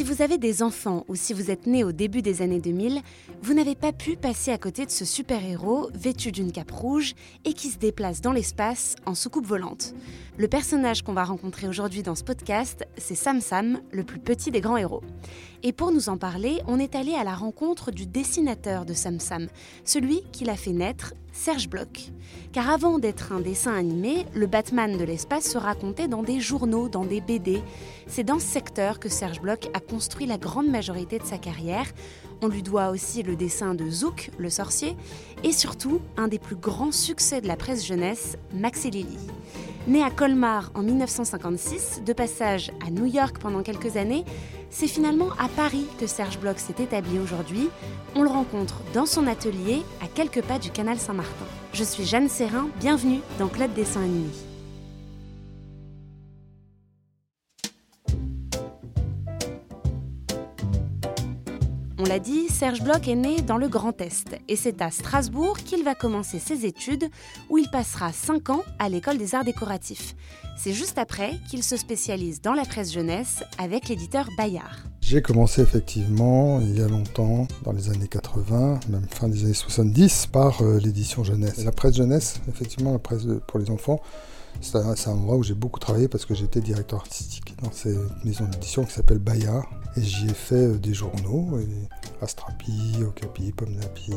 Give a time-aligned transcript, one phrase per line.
[0.00, 3.02] Si vous avez des enfants ou si vous êtes né au début des années 2000,
[3.42, 7.12] vous n'avez pas pu passer à côté de ce super-héros vêtu d'une cape rouge
[7.44, 9.92] et qui se déplace dans l'espace en soucoupe volante.
[10.38, 14.50] Le personnage qu'on va rencontrer aujourd'hui dans ce podcast, c'est Sam Sam, le plus petit
[14.50, 15.02] des grands héros.
[15.62, 19.20] Et pour nous en parler, on est allé à la rencontre du dessinateur de Sam
[19.20, 19.48] Sam,
[19.84, 22.10] celui qui l'a fait naître, Serge Bloch.
[22.52, 26.88] Car avant d'être un dessin animé, le Batman de l'espace se racontait dans des journaux,
[26.88, 27.62] dans des BD.
[28.06, 31.86] C'est dans ce secteur que Serge Bloch a construit la grande majorité de sa carrière.
[32.42, 34.96] On lui doit aussi le dessin de Zouk, le sorcier,
[35.42, 39.18] et surtout un des plus grands succès de la presse jeunesse, Max et Lily.
[39.88, 44.24] Né à Colmar en 1956, de passage à New York pendant quelques années,
[44.70, 47.68] c'est finalement à Paris que Serge Bloch s'est établi aujourd'hui.
[48.14, 51.46] On le rencontre dans son atelier à quelques pas du canal Saint-Martin.
[51.72, 54.49] Je suis Jeanne Serrin, bienvenue dans Club Dessin Animé.
[62.60, 66.38] Serge Bloch est né dans le Grand Est et c'est à Strasbourg qu'il va commencer
[66.38, 67.08] ses études
[67.48, 70.14] où il passera 5 ans à l'école des arts décoratifs.
[70.58, 74.84] C'est juste après qu'il se spécialise dans la presse jeunesse avec l'éditeur Bayard.
[75.00, 79.54] J'ai commencé effectivement il y a longtemps, dans les années 80, même fin des années
[79.54, 81.64] 70, par euh, l'édition jeunesse.
[81.64, 84.00] La presse jeunesse, effectivement, la presse pour les enfants,
[84.60, 88.44] c'est un, endroit où j'ai beaucoup travaillé parce que j'étais directeur artistique dans cette maison
[88.44, 89.64] d'édition qui s'appelle Bayard.
[89.96, 91.66] Et j'y ai fait euh, des journaux, et
[92.22, 94.12] Astrapi, Okapi, Pomnapi,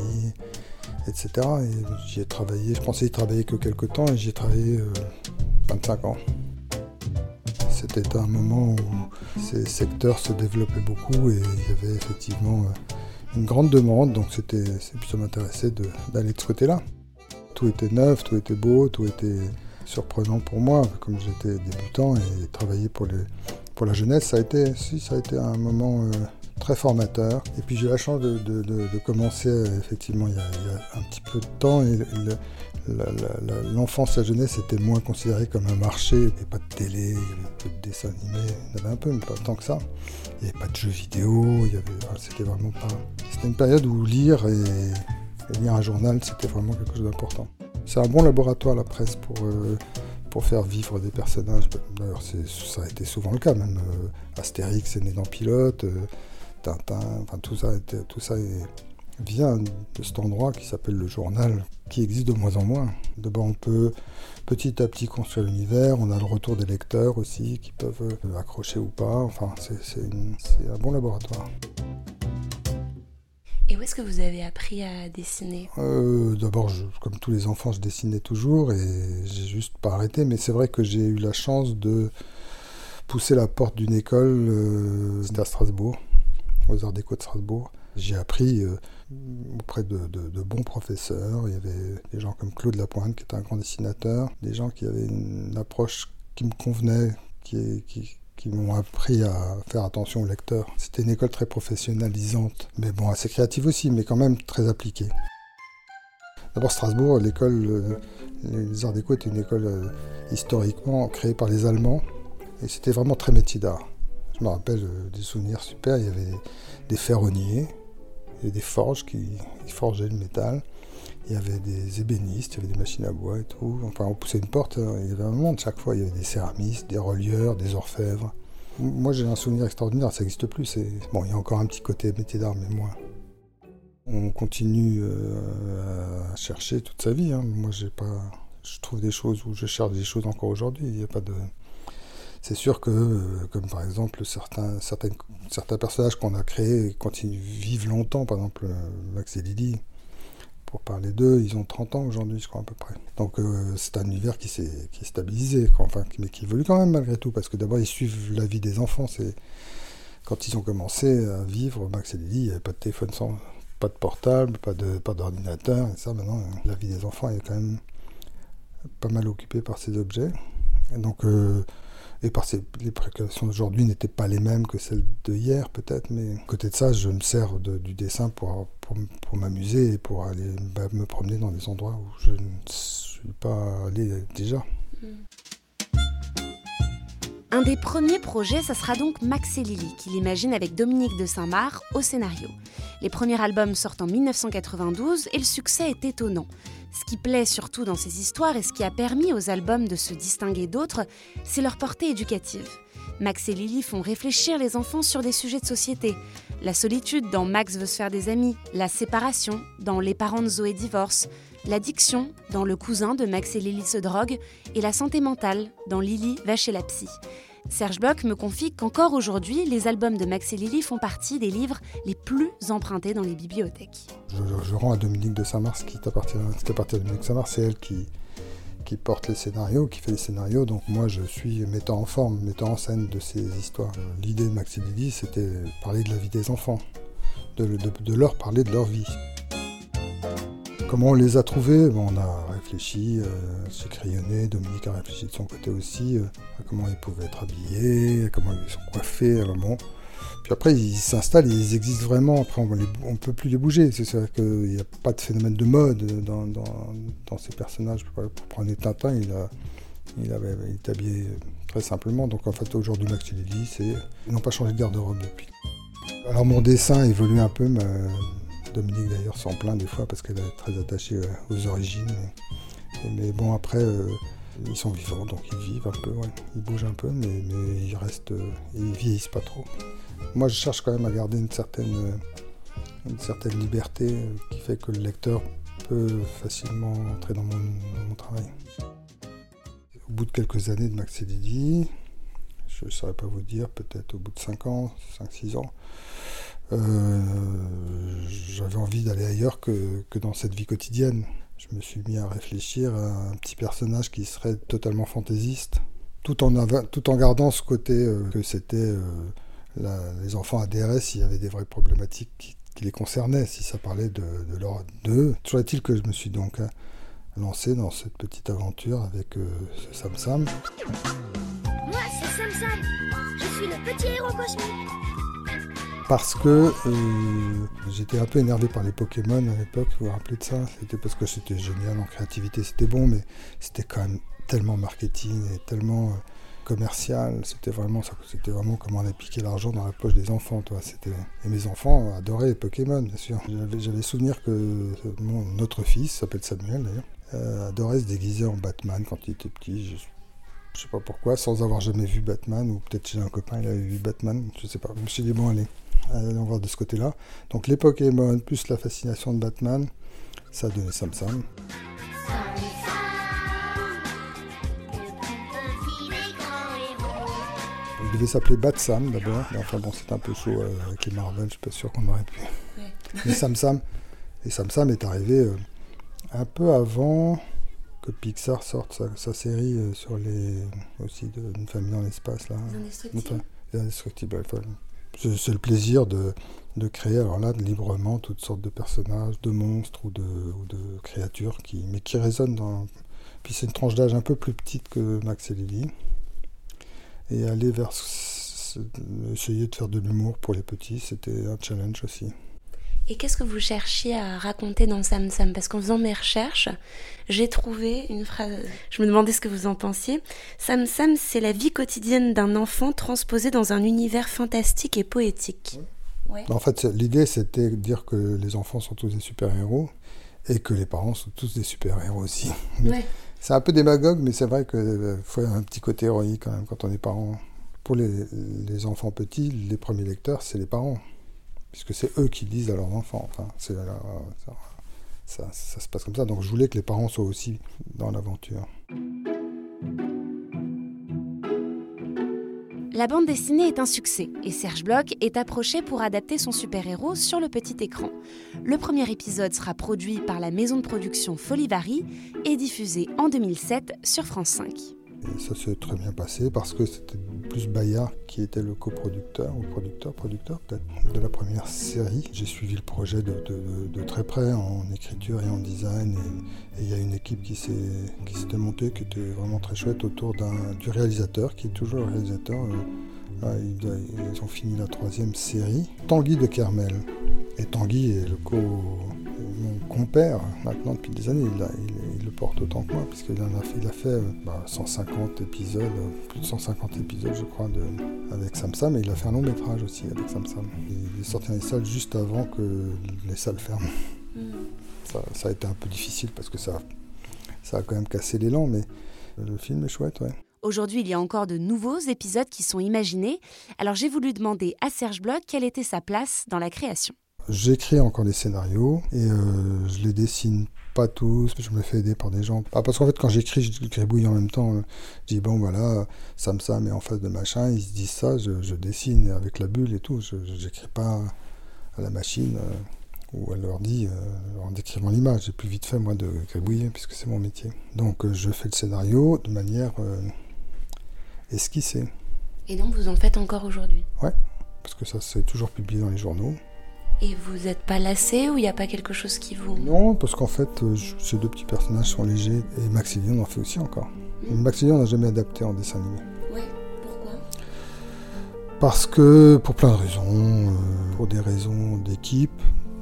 [1.08, 1.28] etc.
[1.62, 4.78] Et j'y ai travaillé, je pensais y travailler que quelques temps et j'y ai travaillé
[5.68, 6.16] 25 ans.
[7.70, 13.36] C'était un moment où ces secteurs se développaient beaucoup et il y avait effectivement euh,
[13.36, 15.72] une grande demande, donc c'était, ça m'intéressait
[16.12, 16.80] d'aller de ce côté-là.
[17.54, 19.38] Tout était neuf, tout était beau, tout était
[19.84, 23.06] surprenant pour moi, comme j'étais débutant et travailler pour,
[23.74, 24.64] pour la jeunesse, ça a été,
[25.36, 26.10] un moment euh,
[26.60, 27.42] très formateur.
[27.58, 31.20] Et puis j'ai eu la chance de, commencer euh, effectivement il y, a, un petit
[31.20, 31.82] peu de temps
[33.74, 36.16] l'enfance, la, jeunesse était moins considérée comme un marché.
[36.16, 38.84] Il n'y avait pas de télé, il y avait peu de dessins animés, il y
[38.84, 39.78] avait un peu, mais pas tant que ça.
[40.40, 41.82] Il n'y avait pas de jeux vidéo, avait,
[42.18, 42.88] c'était vraiment pas.
[43.30, 47.48] C'était une période où lire et lire un journal, c'était vraiment quelque chose d'important.
[47.86, 49.76] C'est un bon laboratoire, la presse, pour, euh,
[50.30, 51.68] pour faire vivre des personnages.
[51.98, 56.00] D'ailleurs, ça a été souvent le cas, même euh, Astérix est né dans Pilote, euh,
[56.62, 57.72] Tintin, enfin tout ça,
[58.08, 58.36] tout ça
[59.20, 62.92] vient de cet endroit qui s'appelle le journal, qui existe de moins en moins.
[63.18, 63.92] D'abord, on peut
[64.46, 68.78] petit à petit construire l'univers, on a le retour des lecteurs aussi, qui peuvent accrocher
[68.78, 71.48] ou pas, enfin, c'est un bon laboratoire.
[73.74, 75.68] Et où est-ce que vous avez appris à dessiner?
[75.78, 76.70] Euh, D'abord,
[77.00, 80.24] comme tous les enfants, je dessinais toujours et j'ai juste pas arrêté.
[80.24, 82.12] Mais c'est vrai que j'ai eu la chance de
[83.08, 85.96] pousser la porte d'une école, euh, c'était à Strasbourg,
[86.68, 87.72] aux Arts Déco de Strasbourg.
[87.96, 88.76] J'ai appris euh,
[89.58, 91.48] auprès de, de, de, bons professeurs.
[91.48, 94.70] Il y avait des gens comme Claude Lapointe, qui était un grand dessinateur, des gens
[94.70, 100.22] qui avaient une approche qui me convenait, qui, qui, qui m'ont appris à faire attention
[100.22, 100.66] aux lecteurs.
[100.76, 105.08] C'était une école très professionnalisante, mais bon, assez créative aussi, mais quand même très appliquée.
[106.54, 107.98] D'abord, Strasbourg, l'école, euh,
[108.44, 109.88] les Arts Déco était une école euh,
[110.30, 112.02] historiquement créée par les Allemands,
[112.62, 113.88] et c'était vraiment très métier d'art.
[114.38, 116.32] Je me rappelle euh, des souvenirs super, il y avait
[116.88, 117.68] des ferronniers,
[118.44, 120.62] et des forges qui forgeaient le métal.
[121.26, 123.80] Il y avait des ébénistes, il y avait des machines à bois et tout.
[123.84, 125.94] Enfin, on poussait une porte, hein, il y avait un monde chaque fois.
[125.94, 128.34] Il y avait des céramistes, des relieurs, des orfèvres.
[128.78, 130.78] Moi, j'ai un souvenir extraordinaire, ça n'existe plus.
[131.12, 132.90] Bon, il y a encore un petit côté métier d'art, mais moins.
[134.06, 137.32] On continue euh, à chercher toute sa vie.
[137.32, 137.42] Hein.
[137.44, 138.20] Moi, j'ai pas.
[138.62, 140.86] Je trouve des choses où je cherche des choses encore aujourd'hui.
[140.86, 141.32] Il n'y a pas de.
[142.42, 145.14] C'est sûr que, euh, comme par exemple certains, certaines,
[145.50, 149.80] certains personnages qu'on a créés continuent vivre longtemps, par exemple euh, Max et Lily,
[150.74, 152.96] pour parler d'eux, ils ont 30 ans aujourd'hui, je crois, à peu près.
[153.16, 156.76] Donc euh, c'est un univers qui s'est qui est stabilisé, enfin, mais qui évolue quand
[156.76, 159.06] même malgré tout, parce que d'abord ils suivent la vie des enfants.
[160.24, 163.10] Quand ils ont commencé à vivre, Max et Lily, il n'y avait pas de téléphone
[163.12, 163.38] sans,
[163.78, 167.38] pas de portable, pas de pas d'ordinateur, et ça maintenant, la vie des enfants est
[167.46, 167.78] quand même
[168.98, 170.32] pas mal occupé par ces objets.
[170.92, 171.64] Et donc, euh,
[172.22, 176.10] et par ces, les précautions d'aujourd'hui n'étaient pas les mêmes que celles de hier, peut-être,
[176.10, 180.24] mais côté de ça, je me sers du dessin pour, pour, pour m'amuser et pour
[180.24, 184.64] aller bah, me promener dans des endroits où je ne suis pas allé déjà.
[185.02, 185.06] Mm.
[187.54, 191.24] Un des premiers projets, ça sera donc Max et Lily, qu'il imagine avec Dominique de
[191.24, 192.48] Saint-Marc au scénario.
[193.00, 196.48] Les premiers albums sortent en 1992 et le succès est étonnant.
[196.90, 199.94] Ce qui plaît surtout dans ces histoires et ce qui a permis aux albums de
[199.94, 201.06] se distinguer d'autres,
[201.44, 202.68] c'est leur portée éducative.
[203.20, 206.16] Max et Lily font réfléchir les enfants sur des sujets de société.
[206.60, 210.48] La solitude dans Max veut se faire des amis, la séparation dans Les parents de
[210.48, 211.28] Zoé divorcent,
[211.66, 214.38] l'addiction dans Le cousin de Max et Lily se drogue
[214.74, 217.08] et la santé mentale dans Lily va chez la psy.
[217.70, 221.50] Serge Bloch me confie qu'encore aujourd'hui, les albums de Max et Lily font partie des
[221.50, 224.06] livres les plus empruntés dans les bibliothèques.
[224.28, 228.06] Je, rends à Dominique de Saint-Mars, qui appartient, à Dominique de Saint-Mars, c'est elle qui,
[228.84, 230.66] qui porte les scénarios, qui fait les scénarios.
[230.66, 233.92] Donc moi, je suis mettant en forme, mettant en scène de ces histoires.
[234.22, 235.50] L'idée de Max et Lily, c'était
[235.82, 236.78] parler de la vie des enfants,
[237.56, 239.06] de leur parler de leur vie.
[240.88, 245.44] Comment on les a trouvés On a réfléchi, euh, crayonné, Dominique a réfléchi de son
[245.44, 246.24] côté aussi, euh,
[246.60, 249.76] à comment ils pouvaient être habillés, à comment ils sont coiffés à un moment.
[250.44, 252.40] Puis après, ils s'installent, ils existent vraiment.
[252.42, 252.66] Après, on
[253.12, 253.90] ne peut plus les bouger.
[253.92, 258.04] C'est vrai qu'il n'y a pas de phénomène de mode dans, ces personnages.
[258.04, 259.48] Pour prendre Tintin, il, a,
[260.22, 261.26] il, avait, il habillé
[261.66, 262.28] très simplement.
[262.28, 265.48] Donc en fait, aujourd'hui, Max Lily, ils n'ont pas changé de garde-robe depuis.
[266.28, 267.84] Alors mon dessin évolue un peu, mais
[268.74, 272.12] Dominique d'ailleurs s'en plaint des fois parce qu'elle est très attachée euh, aux origines.
[273.16, 274.08] Mais, bon, après, euh,
[274.66, 276.12] ils sont vivants, donc ils vivent un peu,
[276.54, 279.64] ils bougent un peu, mais, ils restent, euh, ils vieillissent pas trop.
[280.34, 282.18] Moi, je cherche quand même à garder une certaine,
[283.08, 285.42] une certaine liberté qui fait que le lecteur
[285.88, 288.44] peut facilement entrer dans mon, travail.
[290.08, 291.88] Au bout de quelques années de Max et Didi,
[292.68, 295.72] je ne saurais pas vous dire, peut-être au bout de 5 ans, 5-6 ans,
[296.70, 301.24] j'avais envie d'aller ailleurs que, dans cette vie quotidienne.
[301.56, 305.80] Je me suis mis à réfléchir à un petit personnage qui serait totalement fantaisiste,
[306.22, 311.14] tout en, tout en gardant ce côté euh, que c'était euh, les enfants à DRS,
[311.14, 314.82] il y avait des vraies problématiques qui, les concernaient, si ça parlait de, de leur
[315.04, 315.36] d'eux.
[315.44, 316.58] Toujours est-il que je me suis donc
[317.36, 319.38] lancé dans cette petite aventure avec
[319.76, 320.44] ce Sam Sam.
[321.86, 322.80] Moi, c'est Sam Sam.
[323.38, 325.13] Je suis le petit héros cosmique
[326.08, 330.36] parce que euh, j'étais un peu énervé par les Pokémon à l'époque, vous vous rappelez
[330.36, 330.56] de ça?
[330.80, 333.20] C'était parce que c'était génial en créativité, c'était bon, mais
[333.60, 336.14] c'était quand même tellement marketing et tellement euh,
[336.64, 337.40] commercial.
[337.44, 340.78] C'était vraiment c'était vraiment comment on a piqué l'argent dans la poche des enfants, toi.
[340.82, 341.12] C'était
[341.44, 343.40] et mes enfants adoraient les Pokémon, bien sûr.
[343.78, 347.04] J'avais souvenir que mon, notre fils, s'appelle Samuel d'ailleurs,
[347.34, 349.86] euh, adorait se déguiser en Batman quand il était petit.
[349.86, 349.96] Je,
[350.74, 353.68] je sais pas pourquoi, sans avoir jamais vu Batman, ou peut-être chez un copain il
[353.68, 354.90] avait vu Batman, je sais pas.
[354.96, 355.66] Je me suis dit bon allez,
[356.12, 357.14] on va de ce côté-là.
[357.50, 359.86] Donc les Pokémon plus la fascination de Batman,
[360.50, 361.42] ça a donné Sam Sam.
[368.04, 371.06] Il devait s'appeler Bat Sam d'abord, mais enfin bon, c'est un peu chaud euh, avec
[371.06, 372.40] les Marvel, je suis pas sûr qu'on aurait pu.
[373.24, 373.80] Mais Sam Sam,
[374.46, 375.56] et Sam Sam est arrivé euh,
[376.32, 377.40] un peu avant
[378.02, 380.62] que Pixar sorte sa, série euh, sur les
[381.02, 382.56] aussi d'une famille dans l'espace là.
[383.72, 384.42] Les Indestructibles.
[385.18, 386.34] C'est le plaisir de,
[386.92, 392.00] créer, alors là, librement, toutes sortes de personnages, de monstres ou de, créatures, qui, mais
[392.00, 392.86] qui résonnent dans...
[393.42, 395.90] Puis c'est une tranche d'âge un peu plus petite que Max et Lily.
[397.30, 397.90] Et aller vers...
[399.32, 402.32] essayer de faire de l'humour pour les petits, c'était un challenge aussi.
[403.06, 405.52] Et qu'est-ce que vous cherchiez à raconter dans Sam Sam?
[405.52, 406.70] Parce qu'en faisant mes recherches,
[407.28, 408.56] j'ai trouvé une phrase.
[408.88, 410.22] Je me demandais ce que vous en pensiez.
[410.56, 415.80] Sam Sam, c'est la vie quotidienne d'un enfant transposée dans un univers fantastique et poétique.
[416.48, 419.90] En fait, l'idée, c'était de dire que les enfants sont tous des super-héros
[420.48, 422.50] et que les parents sont tous des super-héros aussi.
[423.40, 426.50] C'est un peu démagogue, mais c'est vrai qu'il euh, faut un petit côté héroïque quand
[426.50, 427.38] même quand on est parent.
[427.82, 428.08] Pour les,
[428.66, 430.96] les enfants petits, les premiers lecteurs, c'est les parents
[431.74, 433.28] puisque c'est eux qui disent à leurs enfants.
[433.32, 433.74] Enfin, ça,
[435.26, 436.24] ça, se passe comme ça.
[436.24, 437.58] Donc je voulais que les parents soient aussi
[437.96, 438.68] dans l'aventure.
[442.92, 447.16] La bande dessinée est un succès et Serge Bloch est approché pour adapter son super-héros
[447.16, 448.10] sur le petit écran.
[448.64, 452.06] Le premier épisode sera produit par la maison de production Folivari
[452.44, 454.68] et diffusé en 2007 sur France 5.
[454.70, 457.18] Et ça s'est très bien passé parce que c'était
[457.54, 460.82] plus Bayard qui était le coproducteur, ou producteur, producteur peut-être,
[461.12, 462.28] de la première série.
[462.32, 466.18] J'ai suivi le projet de, très près en écriture et en design.
[466.76, 470.34] Et il y a une équipe qui s'était montée qui était vraiment très chouette autour
[470.80, 472.58] du réalisateur, qui est toujours le réalisateur.
[473.44, 473.60] Euh,
[474.32, 475.88] ils, ont fini la troisième série.
[476.08, 477.02] Tanguy de Kermel.
[477.58, 478.56] Et Tanguy est le co
[479.58, 481.93] mon compère, maintenant depuis des années, il, le
[482.34, 484.20] porte autant que moi, puisqu'il a fait, il a fait
[484.66, 485.82] 150 bah, épisodes,
[486.28, 487.82] plus de 150 épisodes, je crois, de,
[488.32, 490.68] avec Samsam, et il a fait un long métrage aussi avec Samsam.
[490.88, 492.90] Il est sorti dans les salles juste avant que
[493.26, 493.88] les salles ferment.
[494.36, 494.52] Mm.
[495.34, 496.80] Ça, a été un peu difficile parce que ça,
[497.62, 498.82] ça a quand même cassé l'élan, mais
[499.38, 500.32] le film est chouette, ouais.
[500.62, 503.38] Aujourd'hui, il y a encore de nouveaux épisodes qui sont imaginés.
[503.76, 507.14] Alors j'ai voulu demander à Serge Bloch quelle était sa place dans la création.
[507.48, 512.14] J'écris encore des scénarios et euh, je les dessine pas tous, je me fais aider
[512.14, 512.64] par des gens.
[512.72, 514.76] Ah, parce qu'en fait, quand j'écris, je gribouille en même temps.
[514.76, 518.38] Je dis, bon, voilà, Sam Sam est en face de machin, ils se disent ça,
[518.38, 520.20] je, dessine avec la bulle et tout.
[520.20, 521.20] Je n'écris pas
[521.98, 525.46] à la machine euh, ou à l'ordi euh, en décrivant l'image.
[525.46, 527.70] J'ai plus vite fait, moi, de gribouiller, puisque c'est mon métier.
[527.94, 529.92] Donc, je fais le scénario de manière
[531.50, 532.08] esquissée.
[532.68, 534.02] Et donc, vous en faites encore aujourd'hui?
[534.22, 534.32] Ouais,
[534.82, 536.54] parce que ça, c'est toujours publié dans les journaux.
[537.22, 539.78] Et vous n'êtes pas lassé ou il n'y a pas quelque chose qui vous...
[539.78, 543.60] Non, parce qu'en fait, euh, ces deux petits personnages sont légers et Maxilian en fait
[543.60, 544.08] aussi encore.
[544.50, 544.62] Mm.
[544.62, 546.18] Maxilian n'a jamais adapté en dessin animé.
[546.52, 546.60] Oui,
[547.02, 547.40] pourquoi?
[548.80, 552.50] Parce que, pour plein de raisons, euh, pour des raisons d'équipe,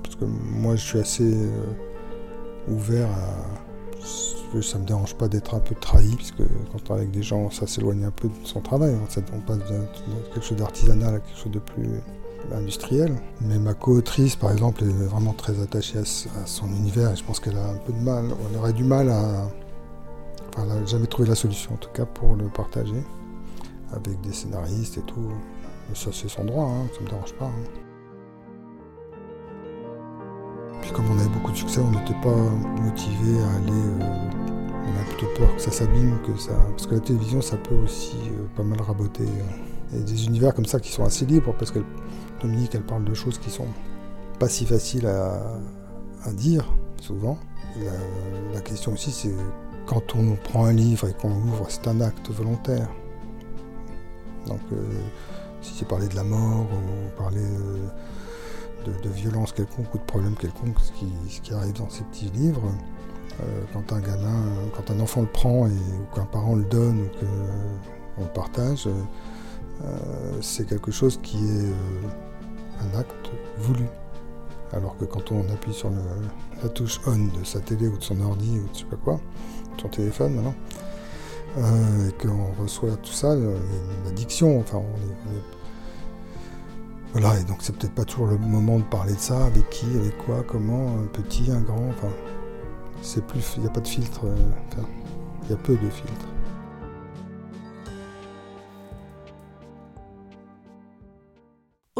[0.02, 4.60] parce que moi je suis assez euh, ouvert à...
[4.60, 7.50] Ça me dérange pas d'être un peu trahi, puisque quand on est avec des gens,
[7.50, 8.94] ça s'éloigne un peu de son travail.
[9.32, 9.64] On passe de
[10.34, 11.88] quelque chose d'artisanal à quelque chose de plus
[12.54, 13.14] industrielle.
[13.40, 16.04] Mais ma co-autrice, par exemple, est vraiment très attachée à,
[16.46, 19.10] son univers et je pense qu'elle a un peu de mal, elle aurait du mal
[19.10, 19.48] à.
[20.48, 23.02] Enfin, elle n'a jamais trouvé la solution, en tout cas, pour le partager
[23.92, 25.28] avec des scénaristes et tout.
[25.88, 27.46] Mais ça, c'est son droit, hein, ça ne me dérange pas.
[27.46, 27.80] Hein.
[30.82, 32.34] Puis, comme on avait beaucoup de succès, on n'était pas
[32.82, 34.02] motivé à aller.
[34.02, 34.30] Euh,
[34.84, 36.52] on a plutôt peur que ça s'abîme, que ça.
[36.70, 39.24] Parce que la télévision, ça peut aussi euh, pas mal raboter.
[39.24, 41.80] Il des univers comme ça qui sont assez libres parce que
[42.42, 43.68] Dominique, elle parle de choses qui sont
[44.38, 46.66] pas si faciles à, dire,
[47.00, 47.38] souvent.
[48.52, 49.34] La, question aussi, c'est
[49.86, 52.88] quand on prend un livre et qu'on l'ouvre, c'est un acte volontaire.
[54.46, 54.76] Donc, euh,
[55.60, 60.34] si c'est parler de la mort ou parler euh, de, violence quelconque ou de problème
[60.34, 62.72] quelconque, ce qui, arrive dans ces petits livres,
[63.40, 64.44] euh, quand un gamin,
[64.74, 68.88] quand un enfant le prend et, ou qu'un parent le donne ou qu'on le partage,
[70.40, 71.72] c'est quelque chose qui est
[72.80, 73.84] un acte voulu.
[74.72, 75.90] Alors que quand on appuie sur
[76.62, 78.96] la touche on de sa télé ou de son ordi ou de je sais pas
[78.96, 79.20] quoi,
[79.80, 80.54] son téléphone
[81.58, 85.42] euh, et qu'on reçoit tout ça, une addiction, enfin on est,
[87.12, 89.84] Voilà, et donc c'est peut-être pas toujours le moment de parler de ça, avec qui,
[89.98, 92.08] avec quoi, comment, un petit, un grand, enfin
[93.02, 93.54] c'est plus.
[93.56, 94.36] Il n'y a pas de filtre, euh,
[95.44, 96.31] il y a peu de filtres.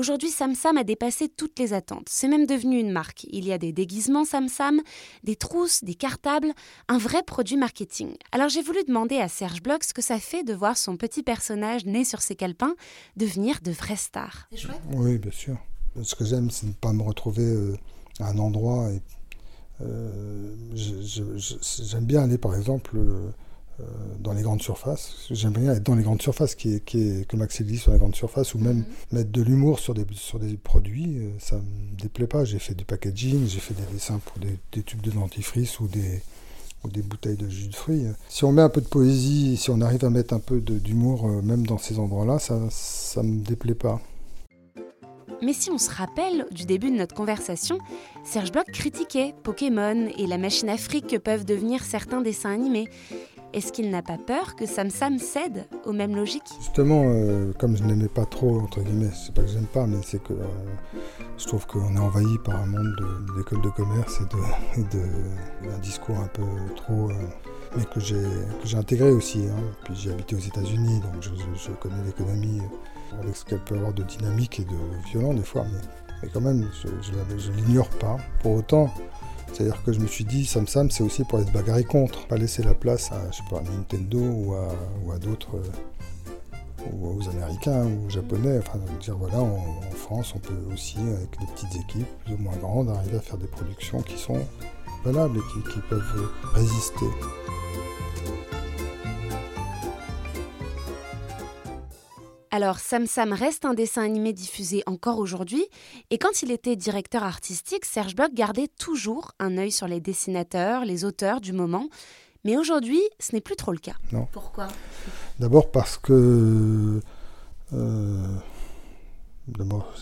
[0.02, 2.08] Aujourd'hui, Samsam a dépassé toutes les attentes.
[2.08, 3.22] C'est même devenu une marque.
[3.30, 4.80] Il y a des déguisements Samsam,
[5.22, 6.52] des trousses, des cartables,
[6.88, 8.16] un vrai produit marketing.
[8.32, 11.22] Alors j'ai voulu demander à Serge Bloch ce que ça fait de voir son petit
[11.22, 12.74] personnage né sur ses calepins
[13.16, 14.48] devenir de vraies stars.
[14.50, 15.56] C'est chouette Oui, bien sûr.
[16.02, 17.76] Ce que j'aime, c'est ne pas me retrouver euh,
[18.18, 18.90] à un endroit.
[18.90, 19.00] Et,
[19.82, 23.30] euh, j'aime bien aller, par exemple, euh,
[23.80, 23.84] euh,
[24.20, 25.26] dans les grandes surfaces.
[25.30, 27.92] J'aime bien être dans les grandes surfaces, qui est, qui est, que Max dit sur
[27.92, 28.84] les grandes surfaces, ou même mhm.
[29.12, 32.44] mettre de l'humour sur des, sur des produits, euh, ça me déplaît pas.
[32.44, 36.20] J'ai fait du packaging, j'ai fait des dessins pour des, tubes de dentifrice ou des,
[36.84, 38.04] ou des bouteilles de jus de fruits.
[38.28, 41.26] Si on met un peu de poésie, si on arrive à mettre un peu d'humour,
[41.26, 44.00] euh, même dans ces endroits-là, ça ne me déplaît pas.
[45.42, 47.78] Mais si on se rappelle du début de notre conversation,
[48.22, 52.88] Serge Bloch critiquait Pokémon et la machine afrique que peuvent devenir certains dessins animés.
[53.52, 56.54] Est-ce qu'il n'a pas peur que Sam Sam cède aux mêmes logiques?
[56.58, 59.98] Justement, euh, comme je n'aimais pas trop, entre guillemets, c'est pas que j'aime pas, mais
[60.02, 60.46] c'est que euh,
[61.36, 62.96] je trouve qu'on est envahi par un monde
[63.36, 66.42] d'écoles de, commerce et de, de, discours un peu
[66.76, 67.10] trop.
[67.10, 67.14] Euh,
[67.76, 69.44] mais que j'ai intégré aussi.
[69.50, 69.62] Hein.
[69.84, 72.60] Puis j'ai habité aux États-Unis, donc je, connais l'économie
[73.20, 75.80] avec ce qu'elle peut avoir de dynamique et de violent des fois, mais,
[76.22, 78.16] mais quand même, je ne l'ignore pas.
[78.42, 78.90] Pour autant,
[79.52, 82.26] c'est-à-dire que je me suis dit, Sam Sam, c'est aussi pour aller se bagarrer contre,
[82.26, 84.54] pas laisser la place à, sais pas, Nintendo ou
[85.12, 88.58] à, d'autres, euh, ou aux Américains ou aux Japonais.
[88.58, 89.58] Enfin, dire voilà, en,
[89.94, 93.38] France, on peut aussi, avec des petites équipes plus ou moins grandes, arriver à faire
[93.38, 94.40] des productions qui sont
[95.04, 97.06] valables et qui peuvent résister.
[102.54, 105.64] Alors Sam Sam reste un dessin animé diffusé encore aujourd'hui,
[106.10, 110.84] et quand il était directeur artistique, Serge Bloch gardait toujours un œil sur les dessinateurs,
[110.84, 111.88] les auteurs du moment.
[112.44, 113.94] Mais aujourd'hui, ce n'est plus trop le cas.
[114.12, 114.28] Non.
[114.32, 114.68] Pourquoi?
[115.38, 117.00] D'abord parce que.
[117.72, 118.36] euh,
[119.48, 119.92] D'abord,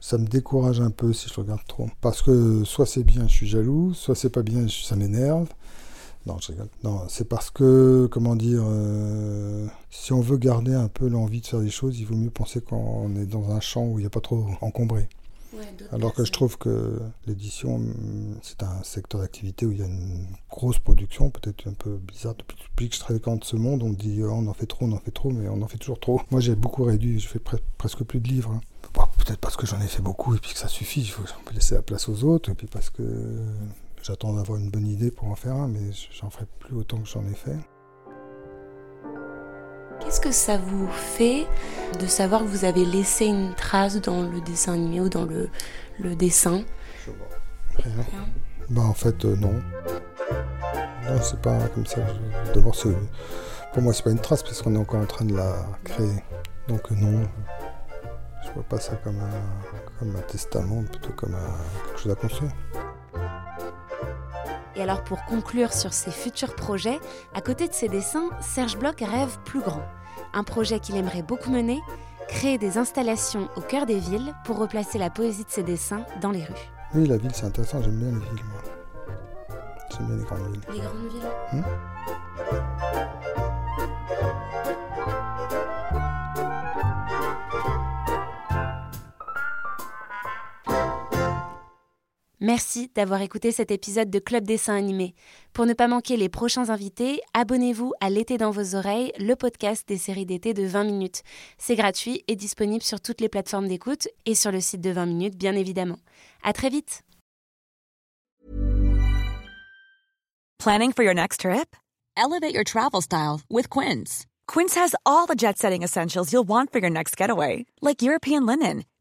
[0.00, 1.88] ça me décourage un peu si je regarde trop.
[2.00, 5.48] Parce que soit c'est bien, je suis jaloux, soit c'est pas bien, ça m'énerve.
[6.26, 6.68] Non, je rigole.
[6.82, 11.46] Non, c'est parce que, comment dire, euh, si on veut garder un peu l'envie de
[11.46, 14.06] faire des choses, il vaut mieux penser qu'on est dans un champ où il n'y
[14.06, 15.08] a pas trop encombré.
[15.92, 17.80] Alors que je trouve que l'édition,
[18.42, 22.34] c'est un secteur d'activité où il y a une grosse production, peut-être un peu bizarre.
[22.34, 24.84] Depuis, que je travaille dans ce monde, on me dit oh, on en fait trop,
[24.86, 26.20] on en fait trop, mais on en fait toujours trop.
[26.32, 28.50] Moi j'ai beaucoup réduit, je fais pre- presque plus de livres.
[28.50, 28.60] hein.
[28.94, 31.22] Bon, peut-être parce que j'en ai fait beaucoup et puis que ça suffit, il faut
[31.54, 33.02] laisser la place aux autres, et puis parce que
[34.06, 35.80] j'attends d'avoir une bonne idée pour en faire un, mais
[36.12, 37.56] j'en ferai plus autant que j'en ai fait.
[40.00, 41.46] Qu'est-ce que ça vous fait
[41.98, 45.48] de savoir que vous avez laissé une trace dans le dessin animé ou dans le,
[45.98, 46.62] le dessin?
[47.78, 48.04] Rien.
[48.70, 49.54] Bah en fait euh, non.
[51.08, 52.00] Non, c'est pas comme ça.
[52.06, 52.74] Je- D'abord,
[53.72, 56.22] pour moi, c'est pas une trace parce qu'on est encore en train de la créer.
[56.68, 57.22] Donc euh, non,
[58.44, 62.14] je vois pas ça comme un, comme un testament, plutôt comme un- quelque chose à
[62.14, 62.52] construire.
[64.76, 66.98] Et alors pour conclure sur ses futurs projets,
[67.34, 69.82] à côté de ses dessins, Serge Bloch rêve plus grand.
[70.32, 71.80] Un projet qu'il aimerait beaucoup mener,
[72.28, 76.30] créer des installations au cœur des villes pour replacer la poésie de ses dessins dans
[76.30, 76.70] les rues.
[76.94, 77.82] Oui, la ville, c'est intéressant.
[77.82, 78.62] J'aime bien les villes, moi.
[79.90, 80.60] J'aime bien les grandes villes.
[80.72, 83.13] Les grandes villes Hmm?
[92.44, 95.14] Merci d'avoir écouté cet épisode de Club Dessin Animé.
[95.54, 99.88] Pour ne pas manquer les prochains invités, abonnez-vous à L'été dans vos oreilles, le podcast
[99.88, 101.22] des séries d'été de 20 minutes.
[101.56, 105.06] C'est gratuit et disponible sur toutes les plateformes d'écoute et sur le site de 20
[105.06, 105.96] minutes, bien évidemment.
[106.42, 107.00] À très vite!
[110.58, 111.74] Planning for your next trip?
[112.14, 114.26] Elevate your travel style with Quince.
[114.46, 118.44] Quince has all the jet setting essentials you'll want for your next getaway, like European
[118.44, 118.84] linen,